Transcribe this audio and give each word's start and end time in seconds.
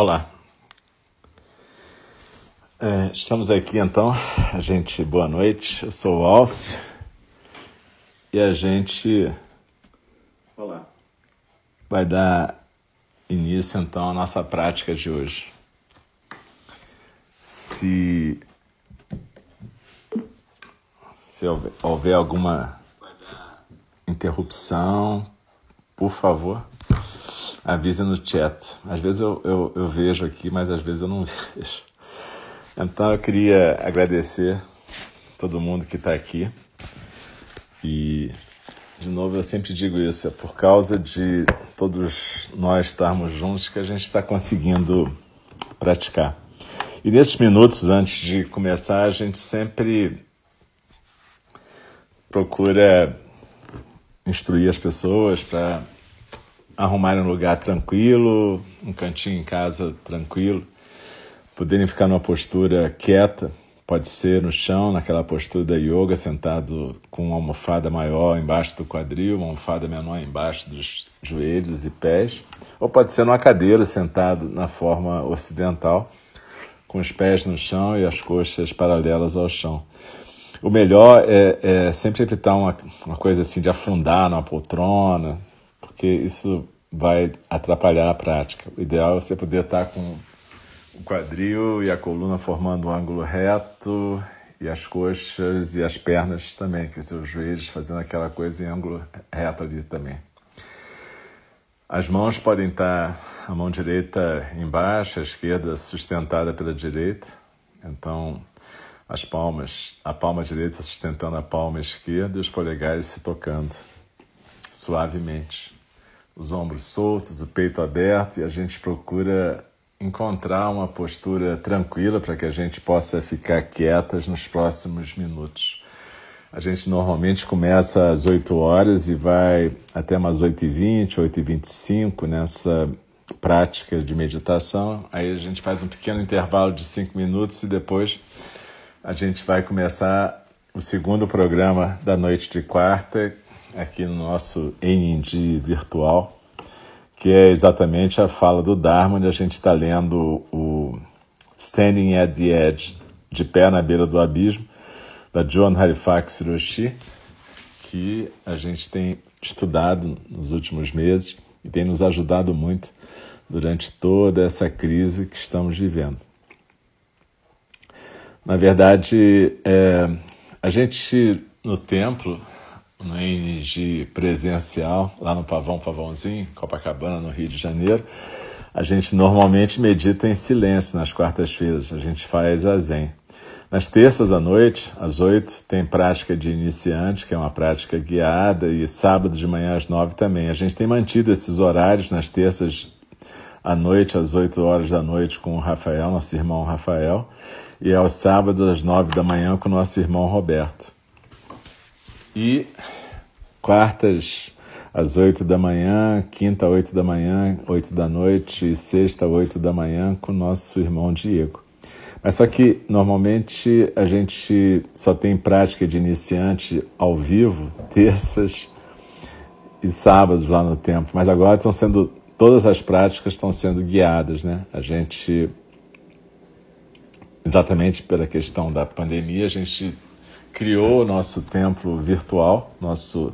Olá. 0.00 0.30
É, 2.80 3.10
estamos 3.12 3.50
aqui 3.50 3.76
então, 3.76 4.14
a 4.54 4.58
gente, 4.58 5.04
boa 5.04 5.28
noite, 5.28 5.84
eu 5.84 5.90
sou 5.90 6.22
o 6.22 6.24
Alcio 6.24 6.80
e 8.32 8.40
a 8.40 8.50
gente 8.50 9.30
Olá. 10.56 10.86
vai 11.86 12.06
dar 12.06 12.66
início 13.28 13.78
então 13.78 14.08
à 14.08 14.14
nossa 14.14 14.42
prática 14.42 14.94
de 14.94 15.10
hoje. 15.10 15.52
Se, 17.44 18.40
se 21.26 21.46
houver, 21.46 21.72
houver 21.82 22.14
alguma 22.14 22.80
interrupção, 24.08 25.30
por 25.94 26.10
favor, 26.10 26.64
avise 27.64 28.02
no 28.02 28.16
chat. 28.16 28.74
Às 28.88 29.00
vezes 29.00 29.20
eu, 29.20 29.40
eu, 29.44 29.72
eu 29.76 29.88
vejo 29.88 30.24
aqui, 30.24 30.50
mas 30.50 30.70
às 30.70 30.82
vezes 30.82 31.02
eu 31.02 31.08
não 31.08 31.24
vejo. 31.56 31.82
Então 32.76 33.12
eu 33.12 33.18
queria 33.18 33.78
agradecer 33.82 34.60
todo 35.38 35.60
mundo 35.60 35.84
que 35.84 35.96
está 35.96 36.14
aqui. 36.14 36.50
E, 37.82 38.30
de 38.98 39.08
novo, 39.08 39.36
eu 39.36 39.42
sempre 39.42 39.72
digo 39.72 39.98
isso: 39.98 40.28
é 40.28 40.30
por 40.30 40.54
causa 40.54 40.98
de 40.98 41.44
todos 41.76 42.48
nós 42.54 42.86
estarmos 42.86 43.32
juntos 43.32 43.68
que 43.68 43.78
a 43.78 43.82
gente 43.82 44.02
está 44.02 44.22
conseguindo 44.22 45.10
praticar. 45.78 46.38
E 47.02 47.10
nesses 47.10 47.36
minutos 47.38 47.88
antes 47.88 48.18
de 48.18 48.44
começar, 48.44 49.04
a 49.04 49.10
gente 49.10 49.38
sempre 49.38 50.24
procura 52.30 53.18
instruir 54.26 54.68
as 54.68 54.78
pessoas 54.78 55.42
para 55.42 55.82
arrumar 56.80 57.16
um 57.18 57.28
lugar 57.28 57.58
tranquilo, 57.58 58.62
um 58.82 58.92
cantinho 58.92 59.38
em 59.38 59.44
casa 59.44 59.94
tranquilo, 60.02 60.66
poderem 61.54 61.86
ficar 61.86 62.08
numa 62.08 62.18
postura 62.18 62.88
quieta, 62.88 63.52
pode 63.86 64.08
ser 64.08 64.40
no 64.40 64.50
chão, 64.50 64.90
naquela 64.90 65.22
postura 65.22 65.62
da 65.62 65.76
yoga, 65.76 66.16
sentado 66.16 66.96
com 67.10 67.26
uma 67.26 67.34
almofada 67.34 67.90
maior 67.90 68.38
embaixo 68.38 68.78
do 68.78 68.86
quadril, 68.86 69.36
uma 69.36 69.46
almofada 69.46 69.86
menor 69.86 70.18
embaixo 70.20 70.70
dos 70.70 71.06
joelhos 71.22 71.84
e 71.84 71.90
pés, 71.90 72.42
ou 72.80 72.88
pode 72.88 73.12
ser 73.12 73.24
numa 73.24 73.38
cadeira, 73.38 73.84
sentado 73.84 74.48
na 74.48 74.66
forma 74.66 75.22
ocidental, 75.24 76.08
com 76.88 76.98
os 76.98 77.12
pés 77.12 77.44
no 77.44 77.58
chão 77.58 77.94
e 77.96 78.06
as 78.06 78.22
coxas 78.22 78.72
paralelas 78.72 79.36
ao 79.36 79.50
chão. 79.50 79.82
O 80.62 80.70
melhor 80.70 81.24
é, 81.26 81.58
é 81.62 81.92
sempre 81.92 82.22
evitar 82.22 82.54
uma, 82.54 82.74
uma 83.04 83.16
coisa 83.16 83.42
assim 83.42 83.60
de 83.60 83.68
afundar 83.68 84.30
numa 84.30 84.42
poltrona, 84.42 85.38
porque 85.80 86.06
isso 86.06 86.68
vai 86.92 87.32
atrapalhar 87.48 88.10
a 88.10 88.14
prática. 88.14 88.70
O 88.76 88.80
ideal 88.80 89.16
é 89.16 89.20
você 89.20 89.36
poder 89.36 89.64
estar 89.64 89.86
com 89.86 90.18
o 90.94 91.02
quadril 91.04 91.82
e 91.82 91.90
a 91.90 91.96
coluna 91.96 92.36
formando 92.36 92.88
um 92.88 92.90
ângulo 92.90 93.22
reto 93.22 94.22
e 94.60 94.68
as 94.68 94.86
coxas 94.86 95.76
e 95.76 95.82
as 95.82 95.96
pernas 95.96 96.56
também, 96.56 96.88
que 96.88 97.02
seus 97.02 97.28
joelhos 97.28 97.68
fazendo 97.68 98.00
aquela 98.00 98.28
coisa 98.28 98.64
em 98.64 98.66
ângulo 98.66 99.02
reto 99.32 99.62
ali 99.62 99.82
também. 99.82 100.18
As 101.88 102.08
mãos 102.08 102.38
podem 102.38 102.68
estar 102.68 103.18
a 103.48 103.54
mão 103.54 103.70
direita 103.70 104.48
embaixo, 104.56 105.18
a 105.18 105.22
esquerda 105.22 105.76
sustentada 105.76 106.52
pela 106.52 106.72
direita. 106.72 107.26
Então, 107.84 108.40
as 109.08 109.24
palmas, 109.24 109.96
a 110.04 110.14
palma 110.14 110.44
direita 110.44 110.76
sustentando 110.76 111.36
a 111.36 111.42
palma 111.42 111.80
esquerda 111.80 112.38
e 112.38 112.40
os 112.40 112.48
polegares 112.48 113.06
se 113.06 113.20
tocando 113.20 113.74
suavemente 114.70 115.78
os 116.36 116.52
ombros 116.52 116.84
soltos, 116.84 117.42
o 117.42 117.46
peito 117.46 117.82
aberto 117.82 118.38
e 118.38 118.44
a 118.44 118.48
gente 118.48 118.80
procura 118.80 119.64
encontrar 120.00 120.70
uma 120.70 120.88
postura 120.88 121.56
tranquila 121.56 122.20
para 122.20 122.34
que 122.36 122.46
a 122.46 122.50
gente 122.50 122.80
possa 122.80 123.20
ficar 123.20 123.60
quietas 123.62 124.26
nos 124.26 124.48
próximos 124.48 125.14
minutos. 125.14 125.82
A 126.52 126.58
gente 126.58 126.88
normalmente 126.88 127.46
começa 127.46 128.08
às 128.10 128.24
8 128.24 128.56
horas 128.56 129.08
e 129.08 129.14
vai 129.14 129.70
até 129.94 130.16
umas 130.16 130.40
8h20, 130.40 131.16
8h25 131.16 132.26
nessa 132.26 132.88
prática 133.40 134.00
de 134.00 134.14
meditação. 134.14 135.04
Aí 135.12 135.30
a 135.32 135.36
gente 135.36 135.60
faz 135.60 135.82
um 135.82 135.88
pequeno 135.88 136.20
intervalo 136.20 136.72
de 136.72 136.82
5 136.82 137.16
minutos 137.16 137.62
e 137.62 137.66
depois 137.66 138.18
a 139.04 139.12
gente 139.12 139.44
vai 139.44 139.62
começar 139.62 140.46
o 140.72 140.80
segundo 140.80 141.28
programa 141.28 142.00
da 142.02 142.16
noite 142.16 142.50
de 142.50 142.62
quarta, 142.62 143.34
aqui 143.76 144.04
no 144.06 144.14
nosso 144.14 144.74
NND 144.80 145.60
virtual, 145.60 146.38
que 147.16 147.30
é 147.30 147.50
exatamente 147.50 148.20
a 148.20 148.28
fala 148.28 148.62
do 148.62 148.74
Dharma, 148.74 149.16
onde 149.16 149.26
a 149.26 149.32
gente 149.32 149.52
está 149.52 149.72
lendo 149.72 150.42
o 150.52 150.98
Standing 151.56 152.16
at 152.16 152.34
the 152.34 152.68
Edge, 152.68 152.96
de 153.30 153.44
pé 153.44 153.70
na 153.70 153.82
beira 153.82 154.06
do 154.06 154.18
abismo, 154.18 154.64
da 155.32 155.42
John 155.42 155.76
Halifax 155.76 156.40
Hiroshi, 156.40 156.94
que 157.82 158.30
a 158.44 158.56
gente 158.56 158.90
tem 158.90 159.18
estudado 159.42 160.16
nos 160.28 160.52
últimos 160.52 160.92
meses 160.92 161.36
e 161.64 161.68
tem 161.68 161.84
nos 161.84 162.02
ajudado 162.02 162.54
muito 162.54 162.90
durante 163.48 163.92
toda 163.92 164.44
essa 164.44 164.70
crise 164.70 165.26
que 165.26 165.36
estamos 165.36 165.78
vivendo. 165.78 166.18
Na 168.44 168.56
verdade, 168.56 169.56
é, 169.64 170.08
a 170.62 170.68
gente 170.70 171.42
no 171.62 171.76
templo 171.76 172.40
no 173.04 173.16
NG 173.16 174.06
presencial, 174.12 175.14
lá 175.20 175.34
no 175.34 175.44
Pavão 175.44 175.78
Pavãozinho, 175.78 176.46
Copacabana, 176.54 177.20
no 177.20 177.30
Rio 177.30 177.48
de 177.48 177.56
Janeiro, 177.56 178.04
a 178.72 178.82
gente 178.82 179.14
normalmente 179.16 179.80
medita 179.80 180.28
em 180.28 180.34
silêncio 180.34 180.98
nas 180.98 181.12
quartas-feiras, 181.12 181.92
a 181.92 181.98
gente 181.98 182.26
faz 182.26 182.64
a 182.64 182.78
Zen. 182.78 183.10
Nas 183.70 183.88
terças 183.88 184.32
à 184.32 184.40
noite, 184.40 184.92
às 184.98 185.20
oito, 185.20 185.62
tem 185.68 185.84
prática 185.84 186.36
de 186.36 186.50
iniciante, 186.50 187.26
que 187.26 187.34
é 187.34 187.38
uma 187.38 187.50
prática 187.50 187.98
guiada, 187.98 188.66
e 188.66 188.86
sábado 188.88 189.36
de 189.36 189.46
manhã 189.46 189.76
às 189.76 189.88
nove 189.88 190.14
também. 190.14 190.48
A 190.48 190.52
gente 190.52 190.74
tem 190.74 190.88
mantido 190.88 191.30
esses 191.30 191.60
horários 191.60 192.10
nas 192.10 192.28
terças 192.28 192.92
à 193.62 193.76
noite, 193.76 194.18
às 194.18 194.34
oito 194.34 194.60
horas 194.62 194.90
da 194.90 195.02
noite, 195.02 195.38
com 195.38 195.56
o 195.56 195.60
Rafael, 195.60 196.10
nosso 196.10 196.34
irmão 196.34 196.64
Rafael, 196.64 197.28
e 197.80 197.94
aos 197.94 198.14
sábados 198.14 198.60
às 198.60 198.82
nove 198.82 199.14
da 199.14 199.22
manhã 199.22 199.56
com 199.56 199.68
o 199.68 199.72
nosso 199.72 200.00
irmão 200.00 200.26
Roberto. 200.26 200.99
E 202.34 202.66
quartas 203.60 204.52
às 204.92 205.16
oito 205.16 205.44
da 205.44 205.58
manhã, 205.58 206.24
quinta 206.30 206.66
oito 206.68 206.94
da 206.94 207.02
manhã, 207.02 207.58
oito 207.66 207.94
da 207.94 208.08
noite 208.08 208.70
e 208.70 208.74
sexta 208.74 209.26
oito 209.26 209.58
da 209.58 209.72
manhã 209.72 210.16
com 210.20 210.32
nosso 210.32 210.80
irmão 210.80 211.12
Diego. 211.12 211.62
Mas 212.22 212.34
só 212.34 212.46
que 212.46 212.80
normalmente 212.88 213.90
a 213.96 214.04
gente 214.04 214.82
só 214.94 215.14
tem 215.14 215.36
prática 215.36 215.86
de 215.86 215.96
iniciante 215.96 216.84
ao 216.98 217.16
vivo, 217.16 217.72
terças 217.94 218.68
e 219.82 219.88
sábados 219.88 220.46
lá 220.46 220.62
no 220.62 220.76
tempo. 220.76 221.10
Mas 221.14 221.28
agora 221.28 221.56
estão 221.56 221.72
sendo 221.72 222.12
todas 222.36 222.66
as 222.66 222.80
práticas 222.82 223.34
estão 223.34 223.52
sendo 223.52 223.82
guiadas, 223.82 224.44
né? 224.44 224.66
A 224.72 224.80
gente 224.80 225.48
exatamente 227.44 228.02
pela 228.02 228.26
questão 228.26 228.72
da 228.72 228.84
pandemia, 228.84 229.46
a 229.46 229.48
gente 229.48 229.96
criou 230.52 231.04
nosso 231.04 231.42
templo 231.42 231.96
virtual, 231.96 232.74
nosso 232.80 233.32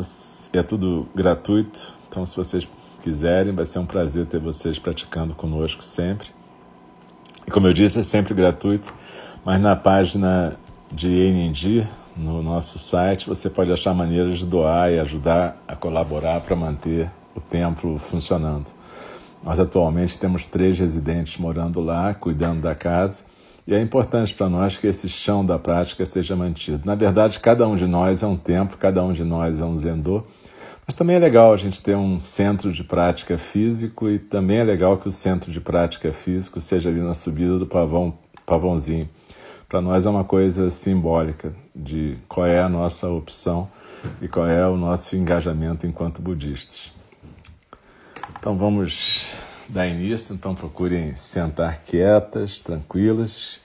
é 0.52 0.62
tudo 0.62 1.08
gratuito. 1.14 1.94
Então, 2.08 2.26
se 2.26 2.36
vocês 2.36 2.68
quiserem, 3.02 3.54
vai 3.54 3.64
ser 3.64 3.78
um 3.78 3.86
prazer 3.86 4.26
ter 4.26 4.40
vocês 4.40 4.78
praticando 4.78 5.34
conosco 5.34 5.82
sempre. 5.82 6.28
E 7.46 7.50
como 7.50 7.66
eu 7.66 7.72
disse, 7.72 7.98
é 7.98 8.02
sempre 8.02 8.34
gratuito, 8.34 8.92
mas 9.42 9.58
na 9.58 9.74
página 9.74 10.56
de 10.92 11.08
NND, 11.08 11.86
no 12.14 12.42
nosso 12.42 12.78
site, 12.78 13.26
você 13.26 13.48
pode 13.48 13.72
achar 13.72 13.94
maneiras 13.94 14.38
de 14.38 14.46
doar 14.46 14.90
e 14.90 14.98
ajudar 14.98 15.56
a 15.66 15.74
colaborar 15.74 16.40
para 16.40 16.54
manter 16.54 17.10
o 17.38 17.40
templo 17.40 17.98
funcionando. 17.98 18.70
Nós 19.42 19.58
atualmente 19.58 20.18
temos 20.18 20.46
três 20.46 20.78
residentes 20.78 21.38
morando 21.38 21.80
lá, 21.80 22.12
cuidando 22.12 22.60
da 22.60 22.74
casa, 22.74 23.22
e 23.66 23.74
é 23.74 23.80
importante 23.80 24.34
para 24.34 24.48
nós 24.48 24.78
que 24.78 24.86
esse 24.86 25.08
chão 25.08 25.44
da 25.44 25.58
prática 25.58 26.04
seja 26.04 26.34
mantido. 26.34 26.82
Na 26.84 26.94
verdade, 26.94 27.38
cada 27.38 27.66
um 27.68 27.76
de 27.76 27.86
nós 27.86 28.22
é 28.22 28.26
um 28.26 28.36
templo, 28.36 28.78
cada 28.78 29.02
um 29.02 29.12
de 29.12 29.22
nós 29.22 29.60
é 29.60 29.64
um 29.64 29.76
zendô, 29.76 30.24
mas 30.86 30.94
também 30.94 31.16
é 31.16 31.18
legal 31.18 31.52
a 31.52 31.56
gente 31.56 31.82
ter 31.82 31.94
um 31.94 32.18
centro 32.18 32.72
de 32.72 32.82
prática 32.82 33.36
físico 33.36 34.08
e 34.08 34.18
também 34.18 34.58
é 34.58 34.64
legal 34.64 34.96
que 34.96 35.06
o 35.06 35.12
centro 35.12 35.52
de 35.52 35.60
prática 35.60 36.12
físico 36.14 36.62
seja 36.62 36.88
ali 36.88 37.00
na 37.00 37.12
subida 37.12 37.58
do 37.58 37.66
pavão, 37.66 38.18
pavãozinho. 38.46 39.08
Para 39.68 39.82
nós 39.82 40.06
é 40.06 40.10
uma 40.10 40.24
coisa 40.24 40.70
simbólica 40.70 41.54
de 41.76 42.16
qual 42.26 42.46
é 42.46 42.62
a 42.62 42.70
nossa 42.70 43.06
opção 43.10 43.68
e 44.22 44.28
qual 44.28 44.46
é 44.46 44.66
o 44.66 44.78
nosso 44.78 45.14
engajamento 45.14 45.86
enquanto 45.86 46.22
budistas. 46.22 46.97
Então 48.38 48.56
vamos 48.56 49.32
dar 49.68 49.88
início, 49.88 50.32
então 50.32 50.54
procurem 50.54 51.14
sentar 51.16 51.82
quietas, 51.82 52.60
tranquilas. 52.60 53.60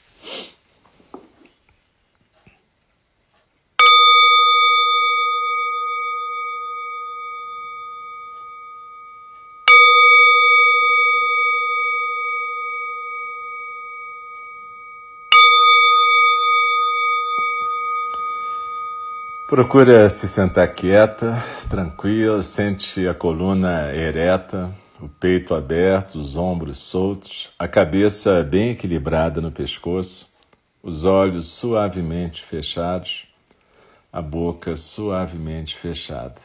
Procura 19.53 20.09
se 20.09 20.27
sentar 20.27 20.73
quieta, 20.73 21.37
tranquila, 21.69 22.41
sente 22.41 23.07
a 23.07 23.13
coluna 23.13 23.93
ereta, 23.93 24.73
o 24.99 25.07
peito 25.07 25.53
aberto, 25.53 26.15
os 26.15 26.35
ombros 26.35 26.79
soltos, 26.79 27.51
a 27.59 27.67
cabeça 27.67 28.41
bem 28.41 28.71
equilibrada 28.71 29.39
no 29.41 29.51
pescoço, 29.51 30.33
os 30.81 31.05
olhos 31.05 31.49
suavemente 31.49 32.41
fechados, 32.41 33.27
a 34.11 34.23
boca 34.23 34.75
suavemente 34.75 35.77
fechada. 35.77 36.41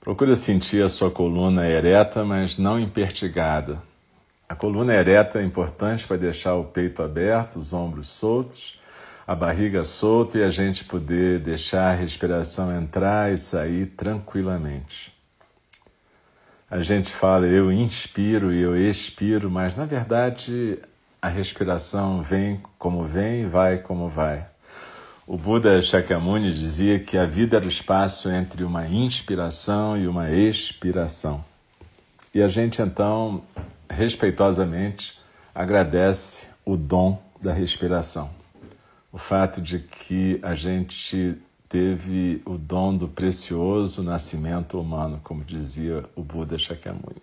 Procure 0.00 0.36
sentir 0.36 0.82
a 0.82 0.88
sua 0.88 1.10
coluna 1.10 1.68
ereta, 1.68 2.24
mas 2.24 2.56
não 2.56 2.80
impertigada. 2.80 3.82
A 4.48 4.54
coluna 4.54 4.94
ereta 4.94 5.40
é 5.40 5.44
importante 5.44 6.08
para 6.08 6.16
deixar 6.16 6.54
o 6.54 6.64
peito 6.64 7.02
aberto, 7.02 7.56
os 7.56 7.74
ombros 7.74 8.08
soltos, 8.08 8.79
a 9.30 9.34
barriga 9.36 9.84
solta 9.84 10.38
e 10.38 10.42
a 10.42 10.50
gente 10.50 10.84
poder 10.84 11.38
deixar 11.38 11.92
a 11.92 11.94
respiração 11.94 12.76
entrar 12.76 13.32
e 13.32 13.38
sair 13.38 13.86
tranquilamente. 13.86 15.14
A 16.68 16.80
gente 16.80 17.12
fala 17.12 17.46
eu 17.46 17.70
inspiro 17.70 18.52
e 18.52 18.60
eu 18.60 18.76
expiro, 18.76 19.48
mas 19.48 19.76
na 19.76 19.84
verdade 19.84 20.80
a 21.22 21.28
respiração 21.28 22.20
vem 22.20 22.60
como 22.76 23.04
vem 23.04 23.42
e 23.42 23.46
vai 23.46 23.78
como 23.78 24.08
vai. 24.08 24.44
O 25.28 25.38
Buda 25.38 25.80
Shakyamuni 25.80 26.52
dizia 26.52 26.98
que 26.98 27.16
a 27.16 27.24
vida 27.24 27.56
era 27.58 27.66
o 27.66 27.68
espaço 27.68 28.28
entre 28.28 28.64
uma 28.64 28.88
inspiração 28.88 29.96
e 29.96 30.08
uma 30.08 30.28
expiração. 30.28 31.44
E 32.34 32.42
a 32.42 32.48
gente 32.48 32.82
então, 32.82 33.44
respeitosamente, 33.88 35.16
agradece 35.54 36.48
o 36.64 36.76
dom 36.76 37.22
da 37.40 37.52
respiração. 37.52 38.39
O 39.12 39.18
fato 39.18 39.60
de 39.60 39.80
que 39.80 40.38
a 40.42 40.54
gente 40.54 41.36
teve 41.68 42.42
o 42.44 42.58
dom 42.58 42.96
do 42.96 43.08
precioso 43.08 44.02
nascimento 44.02 44.80
humano, 44.80 45.20
como 45.22 45.44
dizia 45.44 46.04
o 46.16 46.22
Buda 46.22 46.58
Shakyamuni. 46.58 47.22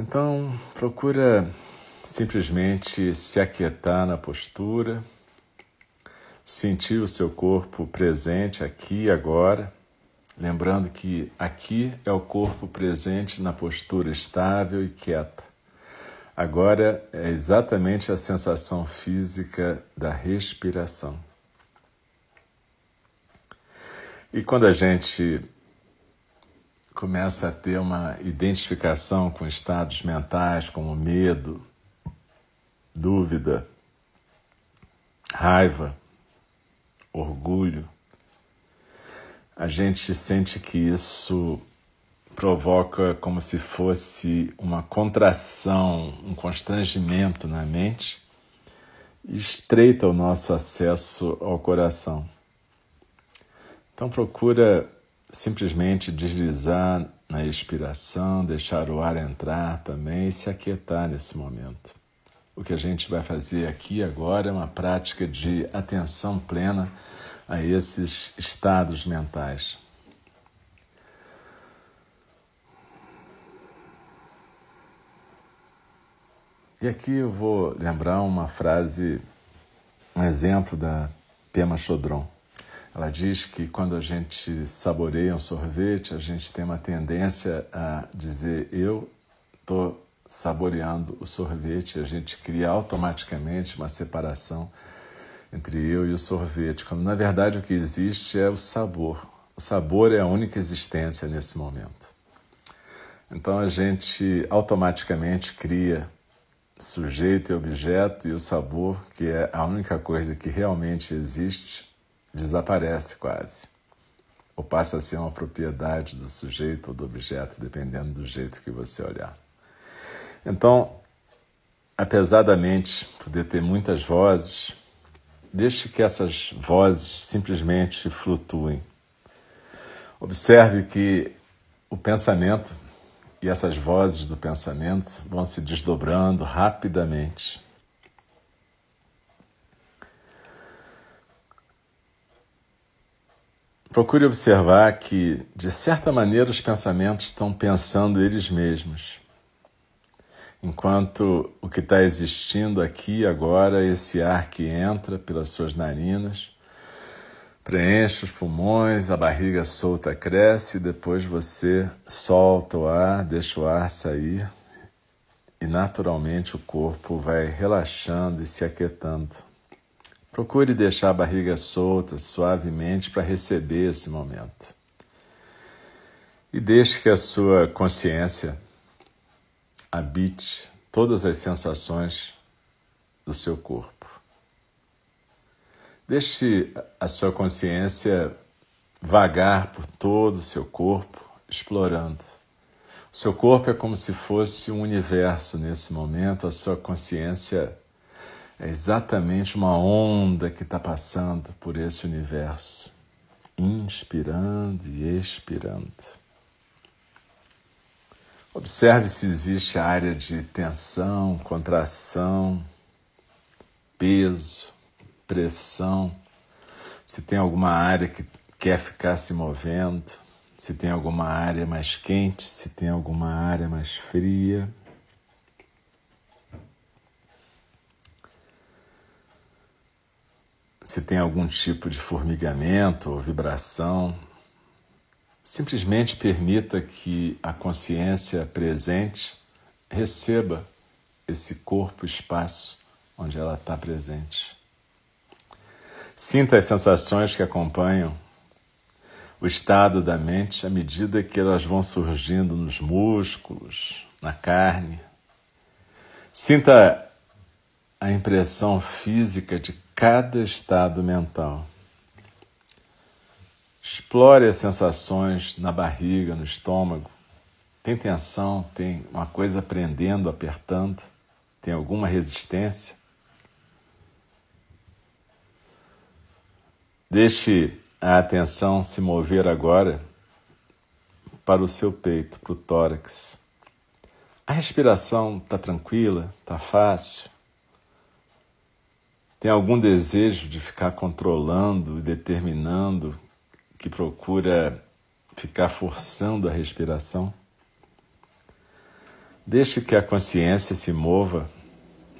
Então, 0.00 0.52
procura 0.74 1.50
simplesmente 2.04 3.14
se 3.14 3.40
aquietar 3.40 4.06
na 4.06 4.16
postura, 4.16 5.02
sentir 6.44 7.00
o 7.00 7.08
seu 7.08 7.28
corpo 7.28 7.86
presente 7.86 8.62
aqui 8.62 9.04
e 9.04 9.10
agora, 9.10 9.72
lembrando 10.38 10.88
que 10.88 11.30
aqui 11.36 11.92
é 12.04 12.12
o 12.12 12.20
corpo 12.20 12.68
presente 12.68 13.42
na 13.42 13.52
postura 13.52 14.10
estável 14.10 14.84
e 14.84 14.88
quieta. 14.88 15.47
Agora 16.38 17.04
é 17.12 17.30
exatamente 17.30 18.12
a 18.12 18.16
sensação 18.16 18.86
física 18.86 19.84
da 19.96 20.12
respiração. 20.12 21.18
E 24.32 24.44
quando 24.44 24.64
a 24.64 24.72
gente 24.72 25.44
começa 26.94 27.48
a 27.48 27.50
ter 27.50 27.80
uma 27.80 28.16
identificação 28.20 29.32
com 29.32 29.48
estados 29.48 30.04
mentais 30.04 30.70
como 30.70 30.94
medo, 30.94 31.60
dúvida, 32.94 33.66
raiva, 35.34 35.92
orgulho, 37.12 37.88
a 39.56 39.66
gente 39.66 40.14
sente 40.14 40.60
que 40.60 40.78
isso 40.78 41.60
provoca 42.38 43.16
como 43.16 43.40
se 43.40 43.58
fosse 43.58 44.54
uma 44.56 44.80
contração, 44.80 46.14
um 46.24 46.36
constrangimento 46.36 47.48
na 47.48 47.66
mente 47.66 48.22
estreita 49.28 50.06
o 50.06 50.12
nosso 50.12 50.52
acesso 50.52 51.36
ao 51.40 51.58
coração. 51.58 52.28
Então 53.92 54.08
procura 54.08 54.88
simplesmente 55.28 56.12
deslizar 56.12 57.08
na 57.28 57.44
expiração, 57.44 58.44
deixar 58.44 58.88
o 58.88 59.00
ar 59.00 59.16
entrar 59.16 59.82
também 59.82 60.28
e 60.28 60.32
se 60.32 60.48
aquietar 60.48 61.08
nesse 61.08 61.36
momento. 61.36 61.92
O 62.54 62.62
que 62.62 62.72
a 62.72 62.78
gente 62.78 63.10
vai 63.10 63.20
fazer 63.20 63.66
aqui 63.66 64.00
agora 64.00 64.48
é 64.48 64.52
uma 64.52 64.68
prática 64.68 65.26
de 65.26 65.66
atenção 65.72 66.38
plena 66.38 66.88
a 67.48 67.60
esses 67.60 68.32
estados 68.38 69.04
mentais. 69.04 69.87
E 76.80 76.86
aqui 76.86 77.10
eu 77.10 77.28
vou 77.28 77.76
lembrar 77.76 78.22
uma 78.22 78.46
frase, 78.46 79.20
um 80.14 80.22
exemplo 80.22 80.78
da 80.78 81.10
Pema 81.52 81.76
Chodron. 81.76 82.24
Ela 82.94 83.10
diz 83.10 83.46
que 83.46 83.66
quando 83.66 83.96
a 83.96 84.00
gente 84.00 84.64
saboreia 84.64 85.34
um 85.34 85.40
sorvete, 85.40 86.14
a 86.14 86.18
gente 86.18 86.52
tem 86.52 86.64
uma 86.64 86.78
tendência 86.78 87.66
a 87.72 88.06
dizer 88.14 88.68
eu 88.70 89.10
estou 89.60 90.06
saboreando 90.28 91.18
o 91.20 91.26
sorvete, 91.26 91.98
a 91.98 92.04
gente 92.04 92.38
cria 92.38 92.68
automaticamente 92.68 93.76
uma 93.76 93.88
separação 93.88 94.70
entre 95.52 95.84
eu 95.84 96.06
e 96.06 96.12
o 96.12 96.18
sorvete, 96.18 96.84
quando 96.84 97.02
na 97.02 97.16
verdade 97.16 97.58
o 97.58 97.62
que 97.62 97.74
existe 97.74 98.38
é 98.38 98.48
o 98.48 98.56
sabor. 98.56 99.28
O 99.56 99.60
sabor 99.60 100.12
é 100.12 100.20
a 100.20 100.26
única 100.26 100.60
existência 100.60 101.26
nesse 101.26 101.58
momento. 101.58 102.14
Então 103.32 103.58
a 103.58 103.68
gente 103.68 104.46
automaticamente 104.48 105.54
cria 105.54 106.08
sujeito 106.78 107.52
e 107.52 107.54
objeto 107.54 108.28
e 108.28 108.32
o 108.32 108.38
sabor, 108.38 109.02
que 109.14 109.26
é 109.28 109.50
a 109.52 109.64
única 109.64 109.98
coisa 109.98 110.34
que 110.34 110.48
realmente 110.48 111.12
existe, 111.12 111.88
desaparece 112.32 113.16
quase, 113.16 113.66
ou 114.54 114.62
passa 114.62 114.98
a 114.98 115.00
ser 115.00 115.16
uma 115.16 115.30
propriedade 115.30 116.14
do 116.14 116.30
sujeito 116.30 116.88
ou 116.88 116.94
do 116.94 117.04
objeto, 117.04 117.60
dependendo 117.60 118.20
do 118.20 118.26
jeito 118.26 118.62
que 118.62 118.70
você 118.70 119.02
olhar. 119.02 119.34
Então, 120.46 120.92
apesar 121.96 122.42
da 122.42 122.56
mente 122.56 123.04
poder 123.22 123.44
ter 123.44 123.60
muitas 123.60 124.04
vozes, 124.04 124.72
deixe 125.52 125.88
que 125.88 126.02
essas 126.02 126.54
vozes 126.56 127.08
simplesmente 127.08 128.08
flutuem. 128.08 128.82
Observe 130.20 130.84
que 130.84 131.32
o 131.90 131.96
pensamento 131.96 132.74
e 133.40 133.48
essas 133.48 133.76
vozes 133.76 134.24
do 134.24 134.36
pensamento 134.36 135.22
vão 135.28 135.44
se 135.44 135.60
desdobrando 135.60 136.44
rapidamente. 136.44 137.60
Procure 143.90 144.26
observar 144.26 144.98
que, 144.98 145.46
de 145.56 145.70
certa 145.70 146.12
maneira, 146.12 146.50
os 146.50 146.60
pensamentos 146.60 147.26
estão 147.26 147.52
pensando 147.52 148.20
eles 148.20 148.50
mesmos. 148.50 149.20
Enquanto 150.62 151.52
o 151.60 151.68
que 151.68 151.80
está 151.80 152.02
existindo 152.02 152.82
aqui 152.82 153.24
agora 153.24 153.84
esse 153.84 154.20
ar 154.20 154.50
que 154.50 154.66
entra 154.66 155.18
pelas 155.18 155.48
suas 155.50 155.74
narinas, 155.74 156.50
preenche 157.68 158.24
os 158.24 158.30
pulmões, 158.30 159.10
a 159.10 159.16
barriga 159.16 159.62
solta 159.62 160.14
cresce, 160.14 160.80
depois 160.80 161.26
você 161.26 161.86
solta 162.06 162.78
o 162.78 162.88
ar, 162.88 163.22
deixa 163.22 163.60
o 163.60 163.66
ar 163.66 163.90
sair 163.90 164.50
e 165.60 165.66
naturalmente 165.66 166.56
o 166.56 166.58
corpo 166.58 167.18
vai 167.18 167.44
relaxando 167.44 168.42
e 168.42 168.46
se 168.46 168.64
aquietando. 168.64 169.36
Procure 170.32 170.72
deixar 170.72 171.10
a 171.10 171.12
barriga 171.12 171.58
solta 171.58 172.18
suavemente 172.18 173.10
para 173.10 173.20
receber 173.20 173.90
esse 173.90 174.08
momento. 174.08 174.74
E 176.50 176.58
deixe 176.58 177.02
que 177.02 177.10
a 177.10 177.18
sua 177.18 177.68
consciência 177.68 178.56
habite 179.92 180.70
todas 180.90 181.26
as 181.26 181.36
sensações 181.36 182.32
do 183.26 183.34
seu 183.34 183.58
corpo. 183.58 183.97
Deixe 186.08 186.72
a 186.98 187.06
sua 187.06 187.30
consciência 187.30 188.34
vagar 188.98 189.72
por 189.72 189.84
todo 189.84 190.36
o 190.36 190.42
seu 190.42 190.64
corpo, 190.64 191.22
explorando. 191.46 192.24
O 193.12 193.16
seu 193.16 193.34
corpo 193.34 193.68
é 193.68 193.74
como 193.74 193.94
se 193.94 194.14
fosse 194.14 194.72
um 194.72 194.80
universo 194.80 195.58
nesse 195.58 195.92
momento, 195.92 196.46
a 196.46 196.50
sua 196.50 196.78
consciência 196.78 197.76
é 198.58 198.68
exatamente 198.68 199.54
uma 199.54 199.76
onda 199.76 200.48
que 200.48 200.62
está 200.62 200.80
passando 200.80 201.52
por 201.60 201.76
esse 201.76 202.06
universo, 202.06 202.90
inspirando 203.58 204.88
e 204.88 205.18
expirando. 205.18 205.92
Observe 208.54 209.10
se 209.10 209.26
existe 209.26 209.78
área 209.78 210.14
de 210.14 210.42
tensão, 210.42 211.38
contração, 211.44 212.64
peso, 213.98 214.77
pressão, 215.28 216.12
se 217.06 217.22
tem 217.22 217.38
alguma 217.38 217.70
área 217.70 218.08
que 218.08 218.24
quer 218.58 218.80
ficar 218.80 219.16
se 219.16 219.32
movendo, 219.32 220.18
se 220.58 220.74
tem 220.74 220.90
alguma 220.90 221.26
área 221.26 221.64
mais 221.64 221.96
quente, 221.96 222.42
se 222.42 222.70
tem 222.70 222.88
alguma 222.88 223.32
área 223.32 223.68
mais 223.68 223.94
fria. 223.94 224.68
se 230.88 231.02
tem 231.02 231.18
algum 231.18 231.46
tipo 231.46 231.90
de 231.90 231.98
formigamento 231.98 233.10
ou 233.10 233.20
vibração, 233.20 234.18
simplesmente 235.44 236.16
permita 236.16 236.80
que 236.80 237.38
a 237.42 237.52
consciência 237.52 238.46
presente 238.46 239.38
receba 239.90 240.66
esse 241.28 241.56
corpo-espaço 241.56 242.78
onde 243.18 243.38
ela 243.38 243.52
está 243.52 243.76
presente. 243.76 244.57
Sinta 246.18 246.56
as 246.56 246.64
sensações 246.64 247.36
que 247.36 247.44
acompanham 247.44 248.12
o 249.40 249.46
estado 249.46 250.02
da 250.02 250.18
mente 250.18 250.66
à 250.66 250.68
medida 250.68 251.22
que 251.22 251.38
elas 251.38 251.64
vão 251.64 251.80
surgindo 251.80 252.56
nos 252.56 252.80
músculos, 252.80 254.04
na 254.20 254.32
carne. 254.32 255.00
Sinta 256.32 257.08
a 258.00 258.10
impressão 258.10 258.80
física 258.80 259.60
de 259.60 259.72
cada 259.94 260.42
estado 260.42 261.04
mental. 261.04 261.64
Explore 263.80 264.48
as 264.48 264.56
sensações 264.56 265.56
na 265.56 265.70
barriga, 265.70 266.34
no 266.34 266.42
estômago. 266.42 267.08
Tem 267.80 267.96
tensão, 267.96 268.66
tem 268.74 269.06
uma 269.12 269.26
coisa 269.26 269.62
prendendo, 269.62 270.28
apertando, 270.28 271.00
tem 271.62 271.72
alguma 271.72 272.08
resistência? 272.08 272.97
Deixe 277.10 277.72
a 277.98 278.18
atenção 278.18 278.82
se 278.82 279.00
mover 279.00 279.48
agora 279.48 280.04
para 281.42 281.62
o 281.62 281.66
seu 281.66 281.90
peito, 281.90 282.38
para 282.38 282.52
o 282.52 282.54
tórax. 282.54 283.38
A 284.46 284.52
respiração 284.52 285.38
está 285.38 285.56
tranquila, 285.56 286.34
está 286.40 286.58
fácil. 286.58 287.30
Tem 289.40 289.50
algum 289.50 289.78
desejo 289.78 290.48
de 290.48 290.60
ficar 290.60 290.92
controlando 290.92 291.98
e 291.98 292.02
determinando 292.02 293.18
que 293.78 293.88
procura 293.88 294.84
ficar 295.34 295.70
forçando 295.70 296.46
a 296.46 296.52
respiração? 296.52 297.32
Deixe 299.46 299.80
que 299.80 299.96
a 299.96 300.02
consciência 300.02 300.76
se 300.76 300.92
mova 300.92 301.48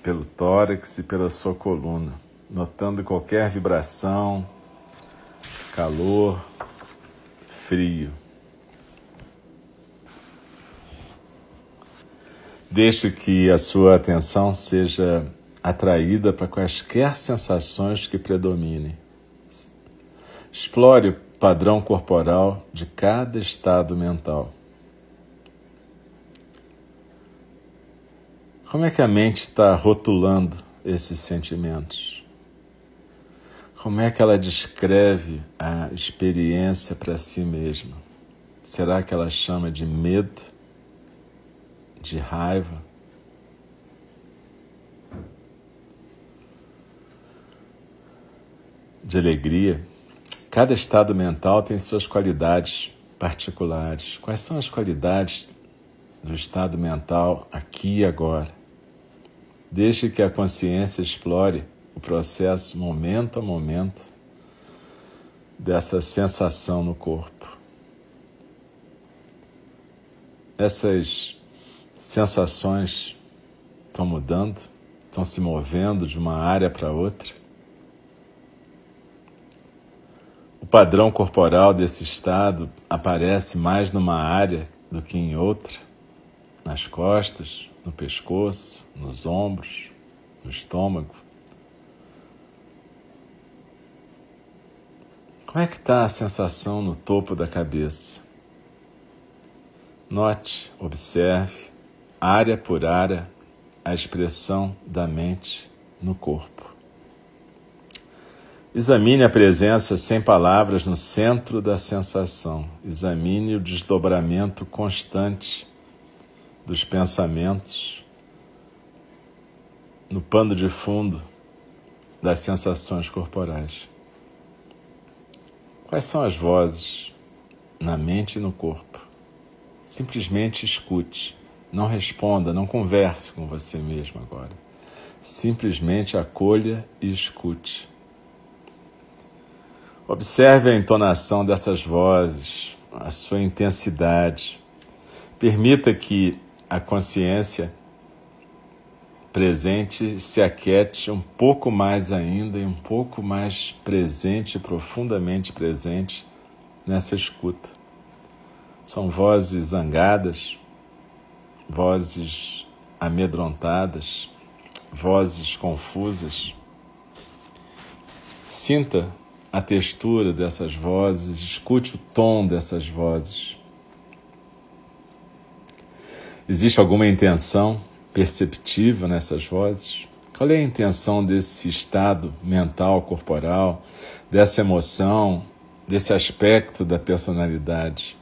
pelo 0.02 0.24
tórax 0.24 0.96
e 0.96 1.02
pela 1.02 1.28
sua 1.28 1.54
coluna, 1.54 2.14
notando 2.48 3.04
qualquer 3.04 3.50
vibração, 3.50 4.48
calor, 5.78 6.44
frio. 7.46 8.10
Deixe 12.68 13.12
que 13.12 13.48
a 13.48 13.56
sua 13.56 13.94
atenção 13.94 14.56
seja 14.56 15.24
atraída 15.62 16.32
para 16.32 16.48
quaisquer 16.48 17.16
sensações 17.16 18.08
que 18.08 18.18
predominem. 18.18 18.96
Explore 20.50 21.10
o 21.10 21.16
padrão 21.38 21.80
corporal 21.80 22.66
de 22.72 22.84
cada 22.84 23.38
estado 23.38 23.96
mental. 23.96 24.52
Como 28.68 28.84
é 28.84 28.90
que 28.90 29.00
a 29.00 29.06
mente 29.06 29.36
está 29.36 29.76
rotulando 29.76 30.56
esses 30.84 31.20
sentimentos? 31.20 32.17
Como 33.88 34.02
é 34.02 34.10
que 34.10 34.20
ela 34.20 34.38
descreve 34.38 35.40
a 35.58 35.88
experiência 35.94 36.94
para 36.94 37.16
si 37.16 37.40
mesma? 37.40 37.96
Será 38.62 39.02
que 39.02 39.14
ela 39.14 39.30
chama 39.30 39.70
de 39.70 39.86
medo, 39.86 40.42
de 41.98 42.18
raiva? 42.18 42.82
De 49.02 49.16
alegria? 49.16 49.82
Cada 50.50 50.74
estado 50.74 51.14
mental 51.14 51.62
tem 51.62 51.78
suas 51.78 52.06
qualidades 52.06 52.92
particulares. 53.18 54.18
Quais 54.18 54.40
são 54.40 54.58
as 54.58 54.68
qualidades 54.68 55.48
do 56.22 56.34
estado 56.34 56.76
mental 56.76 57.48
aqui 57.50 58.00
e 58.00 58.04
agora? 58.04 58.54
Deixe 59.72 60.10
que 60.10 60.20
a 60.20 60.28
consciência 60.28 61.00
explore 61.00 61.64
o 61.98 62.00
processo 62.00 62.78
momento 62.78 63.40
a 63.40 63.42
momento 63.42 64.06
dessa 65.58 66.00
sensação 66.00 66.84
no 66.84 66.94
corpo. 66.94 67.58
Essas 70.56 71.36
sensações 71.96 73.16
estão 73.88 74.06
mudando, 74.06 74.60
estão 75.06 75.24
se 75.24 75.40
movendo 75.40 76.06
de 76.06 76.16
uma 76.16 76.36
área 76.36 76.70
para 76.70 76.92
outra. 76.92 77.34
O 80.60 80.66
padrão 80.66 81.10
corporal 81.10 81.74
desse 81.74 82.04
estado 82.04 82.70
aparece 82.88 83.58
mais 83.58 83.90
numa 83.90 84.22
área 84.22 84.68
do 84.88 85.02
que 85.02 85.18
em 85.18 85.36
outra, 85.36 85.76
nas 86.64 86.86
costas, 86.86 87.68
no 87.84 87.90
pescoço, 87.90 88.86
nos 88.94 89.26
ombros, 89.26 89.90
no 90.44 90.50
estômago. 90.50 91.26
Como 95.58 95.66
é 95.66 95.70
que 95.72 95.78
está 95.78 96.04
a 96.04 96.08
sensação 96.08 96.80
no 96.80 96.94
topo 96.94 97.34
da 97.34 97.48
cabeça? 97.48 98.20
Note, 100.08 100.72
observe, 100.78 101.66
área 102.20 102.56
por 102.56 102.86
área, 102.86 103.28
a 103.84 103.92
expressão 103.92 104.76
da 104.86 105.04
mente 105.08 105.68
no 106.00 106.14
corpo. 106.14 106.72
Examine 108.72 109.24
a 109.24 109.28
presença 109.28 109.96
sem 109.96 110.20
palavras 110.20 110.86
no 110.86 110.96
centro 110.96 111.60
da 111.60 111.76
sensação. 111.76 112.70
Examine 112.84 113.56
o 113.56 113.60
desdobramento 113.60 114.64
constante 114.64 115.66
dos 116.64 116.84
pensamentos, 116.84 118.04
no 120.08 120.20
pano 120.20 120.54
de 120.54 120.68
fundo 120.68 121.20
das 122.22 122.38
sensações 122.38 123.10
corporais. 123.10 123.88
Quais 125.88 126.04
são 126.04 126.22
as 126.22 126.36
vozes 126.36 127.14
na 127.80 127.96
mente 127.96 128.36
e 128.36 128.42
no 128.42 128.52
corpo? 128.52 129.00
Simplesmente 129.80 130.66
escute, 130.66 131.34
não 131.72 131.86
responda, 131.86 132.52
não 132.52 132.66
converse 132.66 133.32
com 133.32 133.46
você 133.46 133.78
mesmo 133.78 134.20
agora. 134.20 134.50
Simplesmente 135.18 136.18
acolha 136.18 136.86
e 137.00 137.10
escute. 137.10 137.88
Observe 140.06 140.70
a 140.70 140.76
entonação 140.76 141.42
dessas 141.42 141.82
vozes, 141.82 142.76
a 142.92 143.10
sua 143.10 143.40
intensidade. 143.40 144.62
Permita 145.38 145.94
que 145.94 146.38
a 146.68 146.78
consciência 146.78 147.72
presente 149.32 150.20
se 150.20 150.42
aquete 150.42 151.10
um 151.10 151.20
pouco 151.20 151.70
mais 151.70 152.12
ainda 152.12 152.58
e 152.58 152.64
um 152.64 152.74
pouco 152.74 153.22
mais 153.22 153.72
presente, 153.84 154.58
profundamente 154.58 155.52
presente 155.52 156.26
nessa 156.86 157.14
escuta. 157.14 157.68
São 158.86 159.10
vozes 159.10 159.66
zangadas, 159.66 160.58
vozes 161.68 162.66
amedrontadas, 162.98 164.30
vozes 164.90 165.56
confusas. 165.56 166.54
Sinta 168.48 169.12
a 169.52 169.60
textura 169.60 170.32
dessas 170.32 170.74
vozes, 170.74 171.38
escute 171.40 171.96
o 171.96 171.98
tom 172.14 172.46
dessas 172.46 172.88
vozes. 172.88 173.56
Existe 176.48 176.80
alguma 176.80 177.06
intenção 177.06 177.87
perceptível 178.12 179.08
nessas 179.08 179.44
vozes? 179.44 180.08
Qual 180.36 180.48
é 180.50 180.56
a 180.56 180.62
intenção 180.62 181.24
desse 181.24 181.68
estado 181.68 182.32
mental, 182.42 183.02
corporal, 183.02 183.82
dessa 184.30 184.60
emoção, 184.60 185.44
desse 185.86 186.12
aspecto 186.12 186.84
da 186.84 186.98
personalidade? 186.98 188.16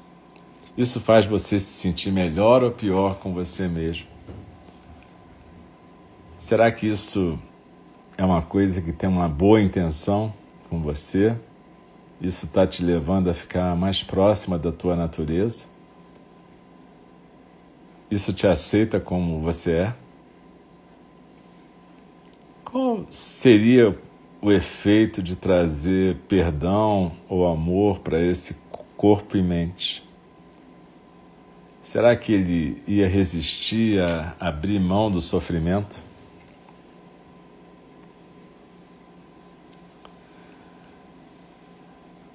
Isso 0.77 1.01
faz 1.01 1.27
você 1.27 1.59
se 1.59 1.79
sentir 1.79 2.11
melhor 2.11 2.63
ou 2.63 2.71
pior 2.71 3.17
com 3.17 3.33
você 3.33 3.69
mesmo? 3.69 4.07
Será 6.39 6.71
que 6.71 6.87
isso 6.87 7.39
é 8.17 8.25
uma 8.25 8.43
coisa 8.43 8.81
que 8.81 8.93
tem 8.93 9.09
uma 9.09 9.29
boa 9.29 9.61
intenção 9.61 10.33
com 10.71 10.81
você? 10.81 11.37
Isso 12.21 12.47
está 12.47 12.67
te 12.67 12.83
levando 12.83 13.29
a 13.29 13.35
ficar 13.35 13.75
mais 13.77 14.03
próxima 14.03 14.59
da 14.59 14.73
tua 14.73 14.97
natureza? 14.97 15.65
Isso 18.11 18.33
te 18.33 18.47
aceita 18.47 19.01
como 19.01 19.41
você 19.41 19.73
é? 19.73 19.95
Qual 22.65 23.05
seria 23.11 23.99
o 24.41 24.53
efeito 24.53 25.23
de 25.23 25.35
trazer 25.35 26.17
perdão 26.29 27.13
ou 27.29 27.47
amor 27.47 28.01
para 28.01 28.21
esse 28.21 28.57
corpo 28.97 29.37
e 29.37 29.43
mente? 29.43 30.07
Será 31.83 32.15
que 32.17 32.33
ele 32.33 32.83
ia 32.87 33.09
resistir 33.09 34.01
a 34.01 34.37
abrir 34.39 34.79
mão 34.79 35.11
do 35.11 35.21
sofrimento? 35.21 36.05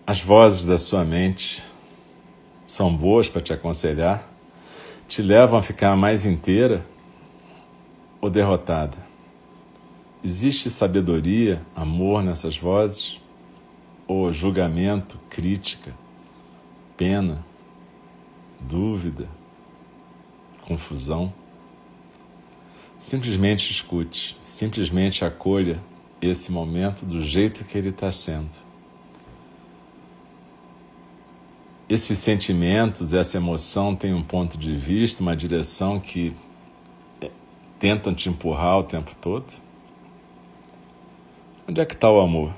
As 0.07 0.21
vozes 0.21 0.65
da 0.65 0.77
sua 0.77 1.05
mente 1.05 1.63
são 2.65 2.93
boas 2.95 3.29
para 3.29 3.41
te 3.41 3.53
aconselhar? 3.53 4.30
Te 5.11 5.21
levam 5.21 5.59
a 5.59 5.61
ficar 5.61 5.93
mais 5.97 6.25
inteira 6.25 6.85
ou 8.21 8.29
derrotada? 8.29 8.97
Existe 10.23 10.69
sabedoria, 10.69 11.61
amor 11.75 12.23
nessas 12.23 12.57
vozes? 12.57 13.19
Ou 14.07 14.31
julgamento, 14.31 15.19
crítica, 15.29 15.93
pena, 16.95 17.45
dúvida, 18.57 19.27
confusão? 20.65 21.33
Simplesmente 22.97 23.69
escute, 23.69 24.39
simplesmente 24.41 25.25
acolha 25.25 25.83
esse 26.21 26.53
momento 26.53 27.05
do 27.05 27.21
jeito 27.21 27.65
que 27.65 27.77
ele 27.77 27.89
está 27.89 28.13
sendo. 28.13 28.70
Esses 31.93 32.19
sentimentos, 32.19 33.13
essa 33.13 33.35
emoção 33.35 33.93
tem 33.93 34.13
um 34.13 34.23
ponto 34.23 34.57
de 34.57 34.73
vista, 34.73 35.21
uma 35.21 35.35
direção 35.35 35.99
que 35.99 36.33
tentam 37.77 38.15
te 38.15 38.29
empurrar 38.29 38.79
o 38.79 38.83
tempo 38.85 39.13
todo? 39.19 39.51
Onde 41.67 41.81
é 41.81 41.85
que 41.85 41.93
está 41.93 42.09
o 42.09 42.21
amor? 42.21 42.53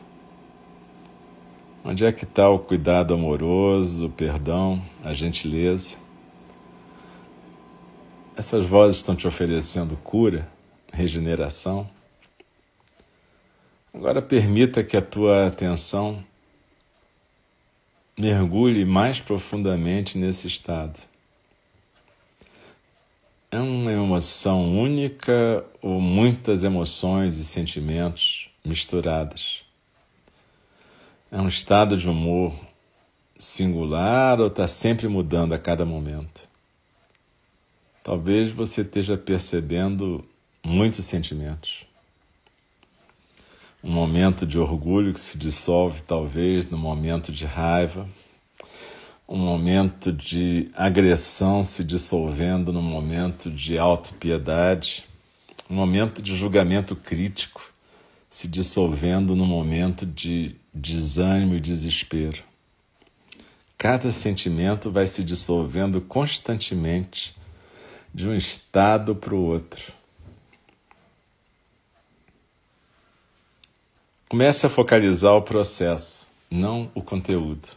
Onde 1.84 2.06
é 2.06 2.12
que 2.12 2.26
está 2.26 2.48
o 2.48 2.60
cuidado 2.60 3.12
amoroso, 3.16 4.06
o 4.06 4.10
perdão, 4.10 4.80
a 5.04 5.14
gentileza? 5.14 5.98
Essas 8.36 8.68
vozes 8.68 8.98
estão 8.98 9.16
te 9.16 9.28
oferecendo 9.28 9.98
cura, 10.04 10.48
regeneração? 10.92 11.90
Agora 13.92 14.22
permita 14.22 14.84
que 14.84 14.96
a 14.96 15.02
tua 15.02 15.48
atenção 15.48 16.24
mergulhe 18.18 18.86
mais 18.86 19.20
profundamente 19.20 20.18
nesse 20.18 20.48
estado. 20.48 21.00
É 23.52 23.60
uma 23.60 23.92
emoção 23.92 24.80
única 24.80 25.64
ou 25.82 26.02
muitas 26.02 26.64
emoções 26.64 27.38
e 27.38 27.46
sentimentos 27.46 28.50
misturadas? 28.66 29.64
É 31.32 31.40
um 31.40 31.48
estado 31.48 31.98
de 31.98 32.10
humor 32.10 32.54
singular 33.38 34.40
ou 34.40 34.48
está 34.48 34.68
sempre 34.68 35.08
mudando 35.08 35.54
a 35.54 35.60
cada 35.60 35.86
momento? 35.86 36.48
Talvez 38.04 38.50
você 38.50 38.82
esteja 38.82 39.18
percebendo 39.18 40.26
muitos 40.64 41.06
sentimentos. 41.06 41.86
Um 43.84 43.92
momento 43.92 44.46
de 44.46 44.58
orgulho 44.58 45.14
que 45.14 45.20
se 45.20 45.38
dissolve, 45.38 46.02
talvez, 46.04 46.70
no 46.70 46.78
momento 46.78 47.34
de 47.34 47.46
raiva. 47.46 48.08
Um 49.28 49.38
momento 49.38 50.14
de 50.14 50.72
agressão 50.74 51.66
se 51.66 51.84
dissolvendo 51.84 52.72
no 52.72 52.82
momento 52.82 53.52
de 53.52 53.78
autopiedade. 53.78 55.04
Um 55.70 55.76
momento 55.76 56.22
de 56.22 56.34
julgamento 56.34 56.96
crítico 56.96 57.74
se 58.30 58.48
dissolvendo 58.48 59.36
no 59.36 59.46
momento 59.46 60.06
de 60.06 60.56
desânimo 60.74 61.56
e 61.56 61.60
desespero. 61.60 62.42
Cada 63.78 64.12
sentimento 64.12 64.90
vai 64.90 65.06
se 65.08 65.24
dissolvendo 65.26 66.00
constantemente 66.00 67.36
de 68.14 68.30
um 68.30 68.34
estado 68.34 69.14
para 69.14 69.36
o 69.36 69.42
outro. 69.46 70.03
Comece 74.34 74.66
a 74.66 74.70
focalizar 74.70 75.34
o 75.34 75.44
processo, 75.44 76.28
não 76.50 76.90
o 76.96 77.04
conteúdo. 77.04 77.68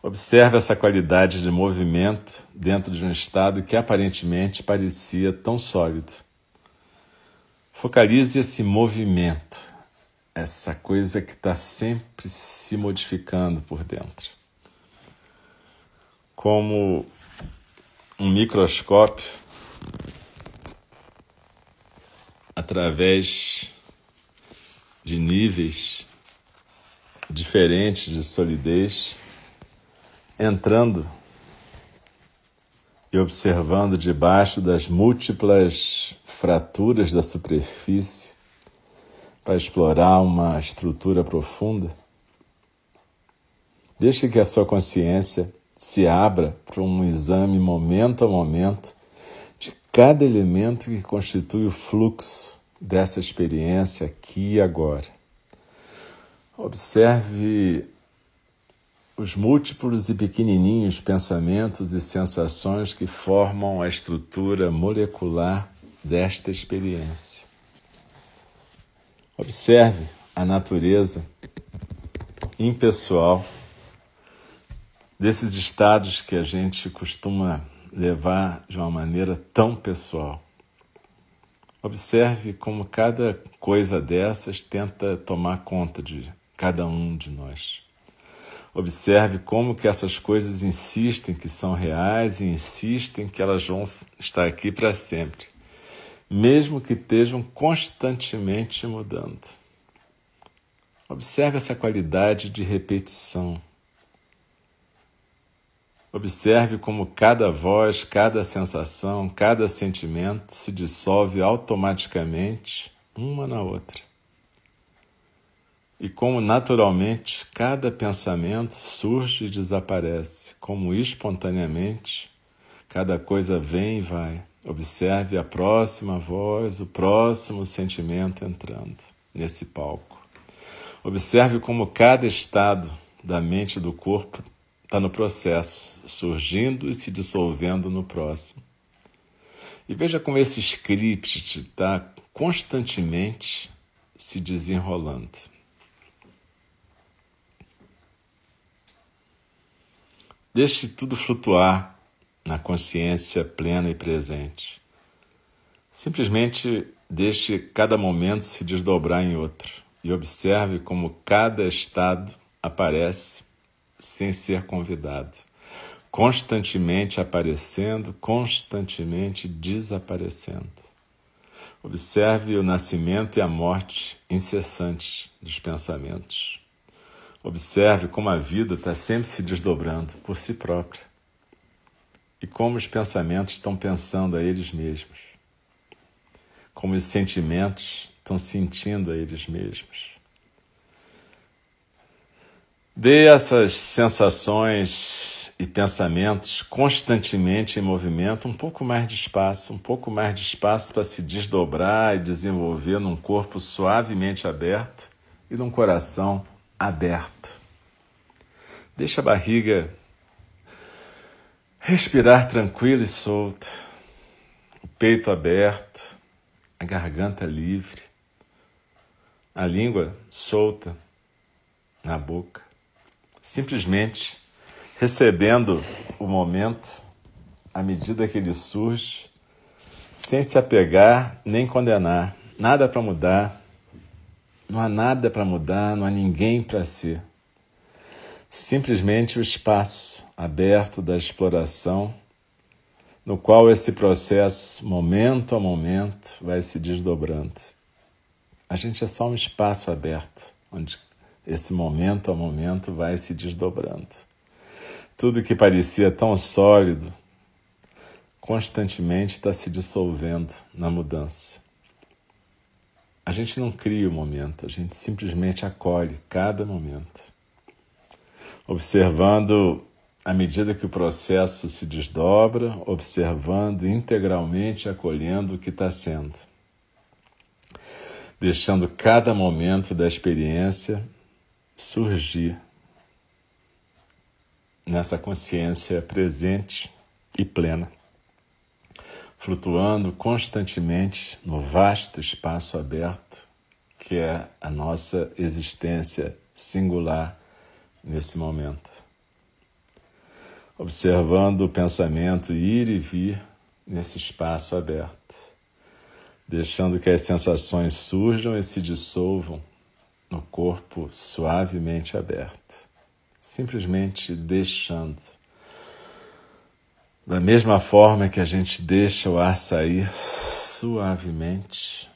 Observe 0.00 0.56
essa 0.56 0.76
qualidade 0.76 1.42
de 1.42 1.50
movimento 1.50 2.46
dentro 2.54 2.92
de 2.92 3.04
um 3.04 3.10
estado 3.10 3.64
que 3.64 3.76
aparentemente 3.76 4.62
parecia 4.62 5.32
tão 5.32 5.58
sólido. 5.58 6.12
Focalize 7.72 8.38
esse 8.38 8.62
movimento, 8.62 9.58
essa 10.32 10.72
coisa 10.72 11.20
que 11.20 11.32
está 11.32 11.56
sempre 11.56 12.28
se 12.28 12.76
modificando 12.76 13.60
por 13.60 13.82
dentro. 13.82 14.30
Como 16.36 17.04
um 18.20 18.30
microscópio 18.30 19.26
através 22.54 23.73
de 25.04 25.18
níveis 25.18 26.06
diferentes 27.28 28.12
de 28.14 28.24
solidez, 28.24 29.16
entrando 30.38 31.06
e 33.12 33.18
observando 33.18 33.98
debaixo 33.98 34.62
das 34.62 34.88
múltiplas 34.88 36.16
fraturas 36.24 37.12
da 37.12 37.22
superfície 37.22 38.32
para 39.44 39.56
explorar 39.56 40.20
uma 40.20 40.58
estrutura 40.58 41.22
profunda. 41.22 41.90
Deixe 44.00 44.28
que 44.28 44.40
a 44.40 44.44
sua 44.44 44.64
consciência 44.64 45.52
se 45.76 46.06
abra 46.06 46.56
para 46.64 46.82
um 46.82 47.04
exame 47.04 47.58
momento 47.58 48.24
a 48.24 48.28
momento 48.28 48.94
de 49.58 49.72
cada 49.92 50.24
elemento 50.24 50.86
que 50.86 51.02
constitui 51.02 51.66
o 51.66 51.70
fluxo 51.70 52.58
dessa 52.84 53.18
experiência 53.18 54.06
aqui 54.06 54.56
e 54.56 54.60
agora. 54.60 55.06
Observe 56.56 57.86
os 59.16 59.34
múltiplos 59.34 60.10
e 60.10 60.14
pequenininhos 60.14 61.00
pensamentos 61.00 61.94
e 61.94 62.00
sensações 62.00 62.92
que 62.92 63.06
formam 63.06 63.80
a 63.80 63.88
estrutura 63.88 64.70
molecular 64.70 65.72
desta 66.02 66.50
experiência. 66.50 67.44
Observe 69.38 70.04
a 70.36 70.44
natureza 70.44 71.24
impessoal 72.58 73.44
desses 75.18 75.54
estados 75.54 76.20
que 76.20 76.36
a 76.36 76.42
gente 76.42 76.90
costuma 76.90 77.64
levar 77.90 78.62
de 78.68 78.76
uma 78.76 78.90
maneira 78.90 79.42
tão 79.54 79.74
pessoal. 79.74 80.43
Observe 81.84 82.54
como 82.54 82.86
cada 82.86 83.38
coisa 83.60 84.00
dessas 84.00 84.62
tenta 84.62 85.18
tomar 85.18 85.64
conta 85.64 86.02
de 86.02 86.32
cada 86.56 86.86
um 86.86 87.14
de 87.14 87.28
nós. 87.28 87.82
Observe 88.72 89.38
como 89.40 89.74
que 89.74 89.86
essas 89.86 90.18
coisas 90.18 90.62
insistem 90.62 91.34
que 91.34 91.46
são 91.46 91.74
reais 91.74 92.40
e 92.40 92.46
insistem 92.46 93.28
que 93.28 93.42
elas 93.42 93.66
vão 93.66 93.84
estar 94.18 94.46
aqui 94.46 94.72
para 94.72 94.94
sempre, 94.94 95.44
mesmo 96.30 96.80
que 96.80 96.94
estejam 96.94 97.42
constantemente 97.42 98.86
mudando. 98.86 99.46
Observe 101.06 101.58
essa 101.58 101.74
qualidade 101.74 102.48
de 102.48 102.62
repetição 102.62 103.60
Observe 106.14 106.78
como 106.78 107.06
cada 107.06 107.50
voz, 107.50 108.04
cada 108.04 108.44
sensação, 108.44 109.28
cada 109.28 109.66
sentimento 109.66 110.54
se 110.54 110.70
dissolve 110.70 111.42
automaticamente 111.42 112.92
uma 113.16 113.48
na 113.48 113.60
outra. 113.60 114.00
E 115.98 116.08
como 116.08 116.40
naturalmente 116.40 117.44
cada 117.52 117.90
pensamento 117.90 118.74
surge 118.74 119.46
e 119.46 119.50
desaparece, 119.50 120.54
como 120.60 120.94
espontaneamente 120.94 122.30
cada 122.88 123.18
coisa 123.18 123.58
vem 123.58 123.98
e 123.98 124.02
vai. 124.02 124.40
Observe 124.64 125.36
a 125.36 125.42
próxima 125.42 126.16
voz, 126.16 126.78
o 126.78 126.86
próximo 126.86 127.66
sentimento 127.66 128.44
entrando 128.44 128.98
nesse 129.34 129.64
palco. 129.64 130.24
Observe 131.02 131.58
como 131.58 131.88
cada 131.88 132.24
estado 132.24 132.88
da 133.20 133.40
mente 133.40 133.78
e 133.78 133.82
do 133.82 133.92
corpo 133.92 134.44
está 134.94 135.00
no 135.00 135.10
processo, 135.10 135.92
surgindo 136.06 136.88
e 136.88 136.94
se 136.94 137.10
dissolvendo 137.10 137.90
no 137.90 138.04
próximo. 138.04 138.62
E 139.88 139.94
veja 139.94 140.20
como 140.20 140.38
esse 140.38 140.62
script 140.62 141.58
está 141.58 142.14
constantemente 142.32 143.72
se 144.16 144.38
desenrolando. 144.38 145.36
Deixe 150.54 150.86
tudo 150.86 151.16
flutuar 151.16 151.98
na 152.44 152.56
consciência 152.56 153.44
plena 153.44 153.90
e 153.90 153.96
presente. 153.96 154.80
Simplesmente 155.90 156.86
deixe 157.10 157.58
cada 157.58 157.98
momento 157.98 158.42
se 158.42 158.62
desdobrar 158.62 159.24
em 159.24 159.34
outro 159.34 159.72
e 160.04 160.12
observe 160.12 160.78
como 160.78 161.16
cada 161.24 161.66
estado 161.66 162.32
aparece 162.62 163.43
sem 164.04 164.32
ser 164.32 164.66
convidado, 164.66 165.36
constantemente 166.10 167.20
aparecendo, 167.20 168.14
constantemente 168.20 169.48
desaparecendo. 169.48 170.84
Observe 171.82 172.56
o 172.56 172.62
nascimento 172.62 173.38
e 173.38 173.42
a 173.42 173.48
morte 173.48 174.18
incessantes 174.28 175.30
dos 175.40 175.58
pensamentos. 175.58 176.60
Observe 177.42 178.08
como 178.08 178.28
a 178.30 178.38
vida 178.38 178.74
está 178.74 178.94
sempre 178.94 179.28
se 179.28 179.42
desdobrando 179.42 180.14
por 180.18 180.36
si 180.36 180.54
própria 180.54 181.02
e 182.40 182.46
como 182.46 182.76
os 182.76 182.86
pensamentos 182.86 183.54
estão 183.54 183.76
pensando 183.76 184.36
a 184.36 184.42
eles 184.42 184.72
mesmos, 184.72 185.18
como 186.72 186.94
os 186.94 187.02
sentimentos 187.02 188.10
estão 188.18 188.38
sentindo 188.38 189.10
a 189.10 189.16
eles 189.16 189.46
mesmos. 189.46 190.10
Dê 192.96 193.26
essas 193.26 193.72
sensações 193.72 195.52
e 195.58 195.66
pensamentos 195.66 196.62
constantemente 196.62 197.78
em 197.78 197.82
movimento, 197.82 198.46
um 198.46 198.54
pouco 198.54 198.84
mais 198.84 199.06
de 199.06 199.14
espaço, 199.14 199.72
um 199.72 199.78
pouco 199.78 200.10
mais 200.10 200.34
de 200.34 200.42
espaço 200.42 200.94
para 200.94 201.04
se 201.04 201.20
desdobrar 201.20 202.16
e 202.16 202.20
desenvolver 202.20 202.98
num 202.98 203.16
corpo 203.16 203.58
suavemente 203.58 204.46
aberto 204.46 205.10
e 205.50 205.56
num 205.56 205.70
coração 205.70 206.44
aberto. 206.78 207.52
Deixa 208.96 209.20
a 209.20 209.24
barriga 209.24 209.90
Respirar 211.86 212.48
tranquilo 212.48 213.02
e 213.02 213.06
solto, 213.06 213.66
o 214.82 214.88
peito 214.88 215.30
aberto, 215.30 216.16
a 216.80 216.84
garganta 216.86 217.44
livre, 217.44 218.00
a 219.54 219.66
língua 219.66 220.16
solta 220.30 220.96
na 222.02 222.16
boca, 222.16 222.62
simplesmente 223.44 224.38
recebendo 224.98 225.84
o 226.18 226.26
momento 226.26 227.02
à 227.72 227.82
medida 227.82 228.26
que 228.26 228.38
ele 228.38 228.54
surge, 228.54 229.30
sem 230.10 230.42
se 230.42 230.56
apegar 230.56 231.40
nem 231.44 231.66
condenar, 231.66 232.34
nada 232.58 232.88
para 232.88 233.02
mudar, 233.02 233.62
não 234.68 234.80
há 234.80 234.88
nada 234.88 235.30
para 235.30 235.44
mudar, 235.44 235.94
não 235.94 236.06
há 236.06 236.10
ninguém 236.10 236.62
para 236.62 236.84
ser 236.84 237.20
simplesmente 238.48 239.38
o 239.38 239.42
espaço 239.42 240.24
aberto 240.36 241.02
da 241.02 241.16
exploração, 241.16 242.14
no 243.26 243.36
qual 243.36 243.70
esse 243.70 243.92
processo, 243.92 244.86
momento 244.86 245.56
a 245.56 245.60
momento, 245.60 246.36
vai 246.40 246.62
se 246.62 246.78
desdobrando. 246.78 247.60
A 248.68 248.76
gente 248.76 249.02
é 249.02 249.06
só 249.06 249.28
um 249.28 249.34
espaço 249.34 249.90
aberto, 249.90 250.52
onde 250.70 250.98
esse 251.46 251.72
momento 251.72 252.30
a 252.30 252.34
momento 252.34 252.92
vai 252.92 253.16
se 253.16 253.34
desdobrando. 253.34 254.08
Tudo 255.16 255.42
que 255.42 255.54
parecia 255.54 256.10
tão 256.10 256.36
sólido, 256.36 257.12
constantemente 258.40 259.34
está 259.34 259.52
se 259.52 259.70
dissolvendo 259.70 260.52
na 260.72 260.90
mudança. 260.90 261.62
A 263.24 263.32
gente 263.32 263.58
não 263.58 263.72
cria 263.72 264.08
o 264.08 264.12
momento, 264.12 264.66
a 264.66 264.68
gente 264.68 264.94
simplesmente 264.96 265.64
acolhe 265.64 266.18
cada 266.28 266.64
momento 266.64 267.34
observando 268.66 269.84
à 270.24 270.32
medida 270.32 270.74
que 270.74 270.86
o 270.86 270.88
processo 270.88 271.68
se 271.68 271.84
desdobra, 271.84 272.78
observando 272.86 273.86
integralmente, 273.86 274.88
acolhendo 274.88 275.54
o 275.54 275.58
que 275.58 275.68
está 275.68 275.90
sendo, 275.90 276.34
deixando 278.40 278.88
cada 278.88 279.34
momento 279.34 279.94
da 279.94 280.06
experiência 280.06 281.06
surgir 281.74 282.56
nessa 284.86 285.18
consciência 285.18 286.00
presente 286.02 286.92
e 287.38 287.44
plena, 287.44 287.90
flutuando 289.38 290.12
constantemente 290.12 291.38
no 291.44 291.60
vasto 291.60 292.20
espaço 292.20 292.78
aberto 292.78 293.44
que 294.04 294.16
é 294.16 294.46
a 294.60 294.68
nossa 294.68 295.32
existência 295.38 296.36
singular 296.52 297.40
nesse 298.02 298.36
momento. 298.36 298.90
Observando 300.76 301.62
o 301.62 301.68
pensamento 301.70 302.52
ir 302.52 302.86
e 302.88 302.98
vir 302.98 303.42
nesse 303.86 304.18
espaço 304.18 304.76
aberto, 304.76 305.34
deixando 306.46 307.00
que 307.00 307.08
as 307.08 307.22
sensações 307.22 307.94
surjam 307.94 308.58
e 308.58 308.62
se 308.62 308.82
dissolvam 308.82 309.62
no 310.34 310.42
corpo 310.42 311.08
suavemente 311.12 312.16
aberto, 312.16 312.74
simplesmente 313.40 314.34
deixando. 314.34 315.22
Da 317.24 317.40
mesma 317.40 317.78
forma 317.78 318.28
que 318.28 318.40
a 318.40 318.44
gente 318.44 318.82
deixa 318.82 319.30
o 319.30 319.38
ar 319.38 319.56
sair 319.56 320.10
suavemente, 320.12 322.10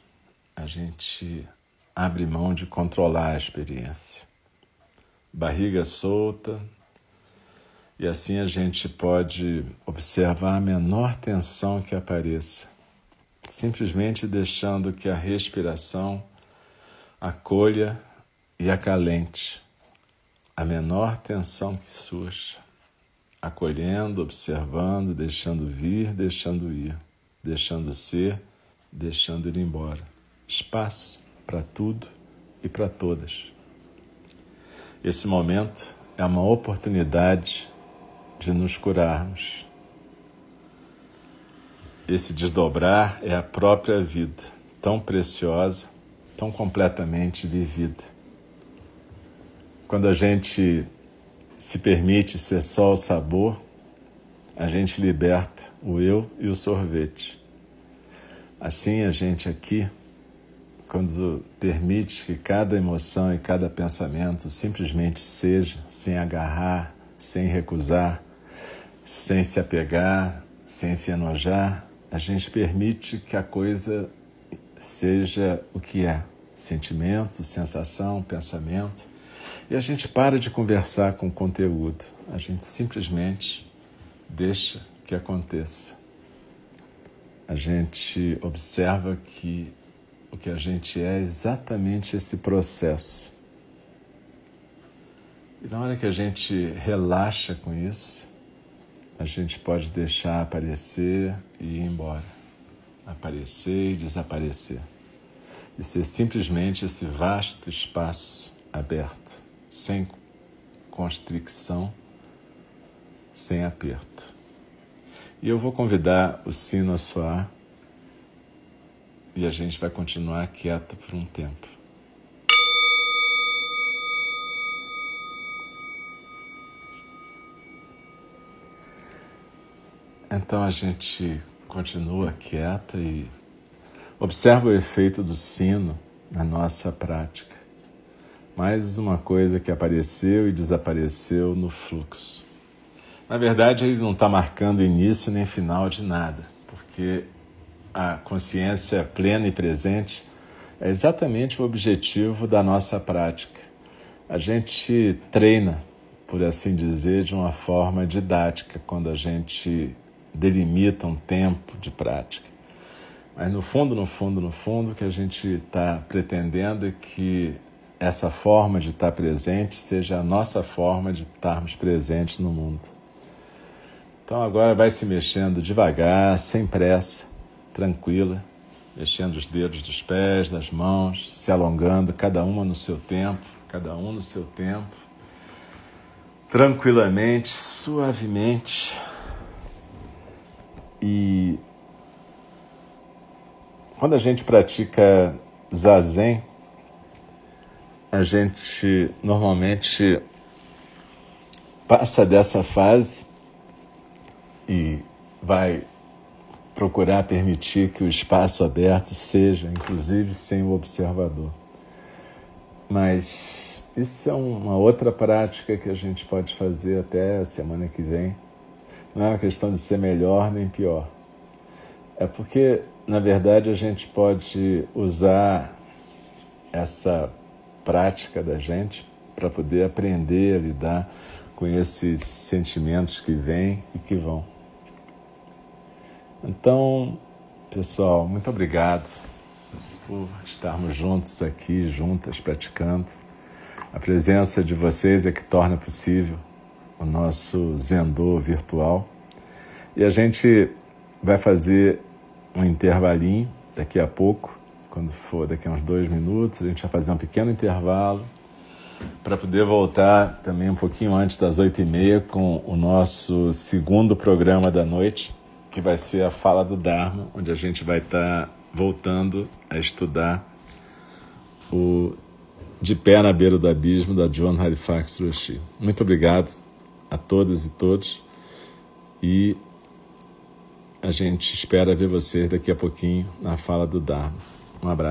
a 0.56 0.66
gente 0.66 1.48
abre 1.94 2.26
mão 2.26 2.52
de 2.52 2.66
controlar 2.66 3.34
a 3.34 3.36
experiência 3.36 4.26
barriga 5.32 5.84
solta, 5.84 6.60
e 7.98 8.06
assim 8.06 8.40
a 8.40 8.46
gente 8.46 8.88
pode 8.88 9.64
observar 9.86 10.56
a 10.56 10.60
menor 10.60 11.14
tensão 11.14 11.80
que 11.80 11.94
apareça, 11.94 12.68
simplesmente 13.48 14.26
deixando 14.26 14.92
que 14.92 15.08
a 15.08 15.14
respiração 15.14 16.24
acolha 17.20 18.00
e 18.58 18.70
acalente 18.70 19.62
a 20.56 20.64
menor 20.64 21.16
tensão 21.18 21.76
que 21.76 21.88
surja, 21.88 22.56
acolhendo, 23.40 24.20
observando, 24.20 25.14
deixando 25.14 25.68
vir, 25.68 26.12
deixando 26.12 26.72
ir, 26.72 26.96
deixando 27.44 27.94
ser, 27.94 28.42
deixando 28.90 29.48
ir 29.48 29.56
embora. 29.56 30.02
Espaço 30.48 31.24
para 31.46 31.62
tudo 31.62 32.08
e 32.60 32.68
para 32.68 32.88
todas. 32.88 33.52
Esse 35.04 35.28
momento 35.28 35.94
é 36.16 36.24
uma 36.24 36.42
oportunidade 36.42 37.70
de 38.40 38.52
nos 38.52 38.76
curarmos. 38.76 39.64
Esse 42.08 42.32
desdobrar 42.32 43.20
é 43.22 43.36
a 43.36 43.42
própria 43.42 44.02
vida, 44.02 44.42
tão 44.82 44.98
preciosa, 44.98 45.86
tão 46.36 46.50
completamente 46.50 47.46
vivida. 47.46 48.17
Quando 49.88 50.06
a 50.06 50.12
gente 50.12 50.86
se 51.56 51.78
permite 51.78 52.38
ser 52.38 52.60
só 52.60 52.92
o 52.92 52.96
sabor, 52.96 53.58
a 54.54 54.66
gente 54.66 55.00
liberta 55.00 55.62
o 55.82 55.98
eu 55.98 56.30
e 56.38 56.46
o 56.46 56.54
sorvete. 56.54 57.42
Assim, 58.60 59.04
a 59.04 59.10
gente 59.10 59.48
aqui 59.48 59.88
quando 60.86 61.42
permite 61.58 62.26
que 62.26 62.34
cada 62.34 62.76
emoção 62.76 63.34
e 63.34 63.38
cada 63.38 63.70
pensamento 63.70 64.50
simplesmente 64.50 65.20
seja, 65.20 65.78
sem 65.86 66.18
agarrar, 66.18 66.94
sem 67.16 67.46
recusar, 67.46 68.22
sem 69.06 69.42
se 69.42 69.58
apegar, 69.58 70.44
sem 70.66 70.94
se 70.96 71.10
enojar, 71.12 71.88
a 72.10 72.18
gente 72.18 72.50
permite 72.50 73.16
que 73.16 73.38
a 73.38 73.42
coisa 73.42 74.10
seja 74.76 75.62
o 75.72 75.80
que 75.80 76.04
é: 76.04 76.22
sentimento, 76.54 77.42
sensação, 77.42 78.22
pensamento. 78.22 79.16
E 79.70 79.76
a 79.76 79.80
gente 79.80 80.08
para 80.08 80.38
de 80.38 80.50
conversar 80.50 81.14
com 81.14 81.28
o 81.28 81.32
conteúdo, 81.32 82.02
a 82.32 82.38
gente 82.38 82.64
simplesmente 82.64 83.70
deixa 84.26 84.80
que 85.04 85.14
aconteça. 85.14 85.98
A 87.46 87.54
gente 87.54 88.38
observa 88.40 89.16
que 89.16 89.70
o 90.30 90.36
que 90.36 90.48
a 90.48 90.54
gente 90.54 91.00
é, 91.00 91.18
é 91.18 91.20
exatamente 91.20 92.16
esse 92.16 92.38
processo. 92.38 93.32
E 95.62 95.66
na 95.68 95.80
hora 95.80 95.96
que 95.96 96.06
a 96.06 96.10
gente 96.10 96.70
relaxa 96.72 97.54
com 97.54 97.74
isso, 97.74 98.28
a 99.18 99.24
gente 99.24 99.58
pode 99.58 99.90
deixar 99.90 100.40
aparecer 100.40 101.34
e 101.58 101.64
ir 101.64 101.80
embora. 101.80 102.24
Aparecer 103.06 103.92
e 103.92 103.96
desaparecer. 103.96 104.80
E 105.78 105.82
ser 105.82 106.04
simplesmente 106.04 106.84
esse 106.84 107.04
vasto 107.04 107.68
espaço 107.68 108.56
aberto, 108.72 109.42
sem 109.78 110.08
constricção, 110.90 111.94
sem 113.32 113.64
aperto. 113.64 114.24
E 115.40 115.48
eu 115.48 115.56
vou 115.56 115.70
convidar 115.70 116.42
o 116.44 116.52
sino 116.52 116.92
a 116.92 116.98
soar 116.98 117.48
e 119.36 119.46
a 119.46 119.50
gente 119.50 119.78
vai 119.78 119.88
continuar 119.88 120.48
quieta 120.48 120.96
por 120.96 121.14
um 121.14 121.24
tempo. 121.24 121.68
Então 130.28 130.64
a 130.64 130.70
gente 130.70 131.40
continua 131.68 132.32
quieta 132.32 132.98
e 132.98 133.30
observa 134.18 134.66
o 134.66 134.72
efeito 134.72 135.22
do 135.22 135.36
sino 135.36 135.96
na 136.32 136.42
nossa 136.42 136.90
prática. 136.90 137.57
Mais 138.58 138.98
uma 138.98 139.16
coisa 139.18 139.60
que 139.60 139.70
apareceu 139.70 140.48
e 140.48 140.52
desapareceu 140.52 141.54
no 141.54 141.70
fluxo. 141.70 142.44
Na 143.28 143.38
verdade, 143.38 143.84
ele 143.84 144.02
não 144.02 144.10
está 144.10 144.28
marcando 144.28 144.82
início 144.82 145.30
nem 145.30 145.46
final 145.46 145.88
de 145.88 146.02
nada, 146.02 146.42
porque 146.66 147.22
a 147.94 148.14
consciência 148.14 149.04
plena 149.04 149.46
e 149.46 149.52
presente 149.52 150.24
é 150.80 150.88
exatamente 150.90 151.62
o 151.62 151.64
objetivo 151.64 152.48
da 152.48 152.60
nossa 152.60 152.98
prática. 152.98 153.60
A 154.28 154.38
gente 154.38 155.16
treina, 155.30 155.80
por 156.26 156.42
assim 156.42 156.74
dizer, 156.74 157.22
de 157.22 157.36
uma 157.36 157.52
forma 157.52 158.04
didática, 158.04 158.82
quando 158.84 159.08
a 159.08 159.14
gente 159.14 159.94
delimita 160.34 161.06
um 161.06 161.14
tempo 161.14 161.78
de 161.78 161.92
prática. 161.92 162.48
Mas 163.36 163.52
no 163.52 163.62
fundo, 163.62 163.94
no 163.94 164.04
fundo, 164.04 164.40
no 164.40 164.50
fundo, 164.50 164.90
o 164.90 164.94
que 164.96 165.04
a 165.04 165.10
gente 165.10 165.46
está 165.46 166.02
pretendendo 166.08 166.88
é 166.88 166.90
que 166.90 167.54
essa 168.00 168.30
forma 168.30 168.80
de 168.80 168.90
estar 168.90 169.12
presente 169.12 169.74
seja 169.74 170.20
a 170.20 170.22
nossa 170.22 170.62
forma 170.62 171.12
de 171.12 171.22
estarmos 171.22 171.74
presentes 171.74 172.38
no 172.38 172.50
mundo. 172.50 172.80
Então 174.24 174.42
agora 174.42 174.74
vai 174.74 174.90
se 174.90 175.06
mexendo 175.06 175.62
devagar, 175.62 176.38
sem 176.38 176.66
pressa 176.66 177.24
tranquila, 177.72 178.44
mexendo 178.96 179.36
os 179.36 179.46
dedos 179.46 179.82
dos 179.82 180.02
pés, 180.02 180.50
das 180.50 180.70
mãos, 180.70 181.32
se 181.32 181.50
alongando, 181.50 182.12
cada 182.12 182.44
uma 182.44 182.64
no 182.64 182.74
seu 182.74 182.98
tempo, 182.98 183.44
cada 183.68 183.94
um 183.94 184.12
no 184.12 184.22
seu 184.22 184.44
tempo, 184.44 184.96
tranquilamente, 186.50 187.48
suavemente, 187.48 188.96
E 191.00 191.58
quando 193.98 194.14
a 194.14 194.18
gente 194.18 194.44
pratica 194.44 195.34
zazen, 195.74 196.42
a 198.10 198.22
gente 198.22 199.10
normalmente 199.22 200.20
passa 201.86 202.24
dessa 202.24 202.62
fase 202.62 203.26
e 204.68 205.02
vai 205.42 205.84
procurar 206.74 207.24
permitir 207.24 207.90
que 207.90 208.04
o 208.04 208.08
espaço 208.08 208.64
aberto 208.64 209.14
seja, 209.14 209.68
inclusive 209.68 210.32
sem 210.32 210.62
o 210.62 210.72
observador. 210.72 211.50
Mas 212.88 213.84
isso 213.96 214.30
é 214.30 214.32
uma 214.32 214.76
outra 214.76 215.12
prática 215.12 215.76
que 215.76 215.90
a 215.90 215.94
gente 215.94 216.24
pode 216.24 216.54
fazer 216.54 217.00
até 217.00 217.38
a 217.38 217.44
semana 217.44 217.88
que 217.88 218.00
vem. 218.00 218.34
Não 219.14 219.26
é 219.26 219.28
uma 219.30 219.38
questão 219.38 219.72
de 219.72 219.78
ser 219.78 219.98
melhor 219.98 220.50
nem 220.50 220.68
pior. 220.68 221.08
É 222.16 222.26
porque, 222.26 222.82
na 223.06 223.20
verdade, 223.20 223.68
a 223.68 223.74
gente 223.74 224.06
pode 224.06 224.84
usar 224.94 225.76
essa 226.72 227.30
prática 227.88 228.42
da 228.42 228.58
gente 228.58 229.10
para 229.34 229.48
poder 229.48 229.82
aprender 229.82 230.56
a 230.56 230.58
lidar 230.58 231.10
com 231.56 231.66
esses 231.66 232.20
sentimentos 232.20 233.22
que 233.22 233.32
vêm 233.32 233.82
e 233.94 233.98
que 233.98 234.14
vão. 234.14 234.44
Então, 236.44 237.18
pessoal, 237.70 238.28
muito 238.28 238.50
obrigado 238.50 239.08
por 240.06 240.28
estarmos 240.44 240.94
juntos 240.94 241.42
aqui, 241.42 241.88
juntas, 241.88 242.38
praticando. 242.38 243.06
A 243.90 243.98
presença 243.98 244.62
de 244.62 244.74
vocês 244.74 245.24
é 245.24 245.32
que 245.32 245.42
torna 245.42 245.78
possível 245.78 246.36
o 246.98 247.06
nosso 247.06 247.78
Zendô 247.78 248.38
virtual. 248.38 249.08
E 249.96 250.04
a 250.04 250.10
gente 250.10 250.70
vai 251.22 251.38
fazer 251.38 252.00
um 252.54 252.66
intervalinho 252.66 253.48
daqui 253.74 253.98
a 253.98 254.06
pouco, 254.06 254.57
quando 254.90 255.10
for 255.10 255.46
daqui 255.46 255.68
a 255.68 255.70
uns 255.70 255.82
dois 255.82 256.08
minutos, 256.08 256.62
a 256.62 256.66
gente 256.66 256.82
vai 256.82 256.90
fazer 256.90 257.12
um 257.12 257.16
pequeno 257.16 257.50
intervalo 257.50 258.24
para 259.22 259.36
poder 259.36 259.64
voltar 259.64 260.40
também 260.42 260.70
um 260.70 260.74
pouquinho 260.74 261.14
antes 261.14 261.36
das 261.36 261.58
oito 261.58 261.80
e 261.80 261.84
meia 261.84 262.20
com 262.20 262.62
o 262.66 262.76
nosso 262.76 263.52
segundo 263.52 264.16
programa 264.16 264.70
da 264.70 264.84
noite, 264.84 265.34
que 265.70 265.80
vai 265.80 265.98
ser 265.98 266.22
a 266.22 266.30
Fala 266.30 266.64
do 266.64 266.76
Dharma, 266.76 267.28
onde 267.34 267.50
a 267.50 267.54
gente 267.54 267.84
vai 267.84 267.98
estar 267.98 268.46
tá 268.46 268.52
voltando 268.72 269.48
a 269.68 269.78
estudar 269.78 270.46
o 271.72 272.14
De 272.80 272.94
Pé 272.96 273.22
na 273.22 273.32
Beira 273.32 273.58
do 273.58 273.68
Abismo, 273.68 274.14
da 274.14 274.26
John 274.26 274.60
Halifax 274.60 275.20
Roshi. 275.20 275.60
Muito 275.78 276.02
obrigado 276.02 276.56
a 277.10 277.16
todas 277.16 277.66
e 277.66 277.70
todos 277.70 278.22
e 279.22 279.56
a 281.02 281.10
gente 281.10 281.54
espera 281.54 281.94
ver 281.94 282.08
vocês 282.08 282.48
daqui 282.48 282.70
a 282.70 282.76
pouquinho 282.76 283.26
na 283.40 283.56
Fala 283.56 283.86
do 283.86 284.00
Dharma. 284.00 284.57
Um 284.82 284.88
abraço. 284.90 285.06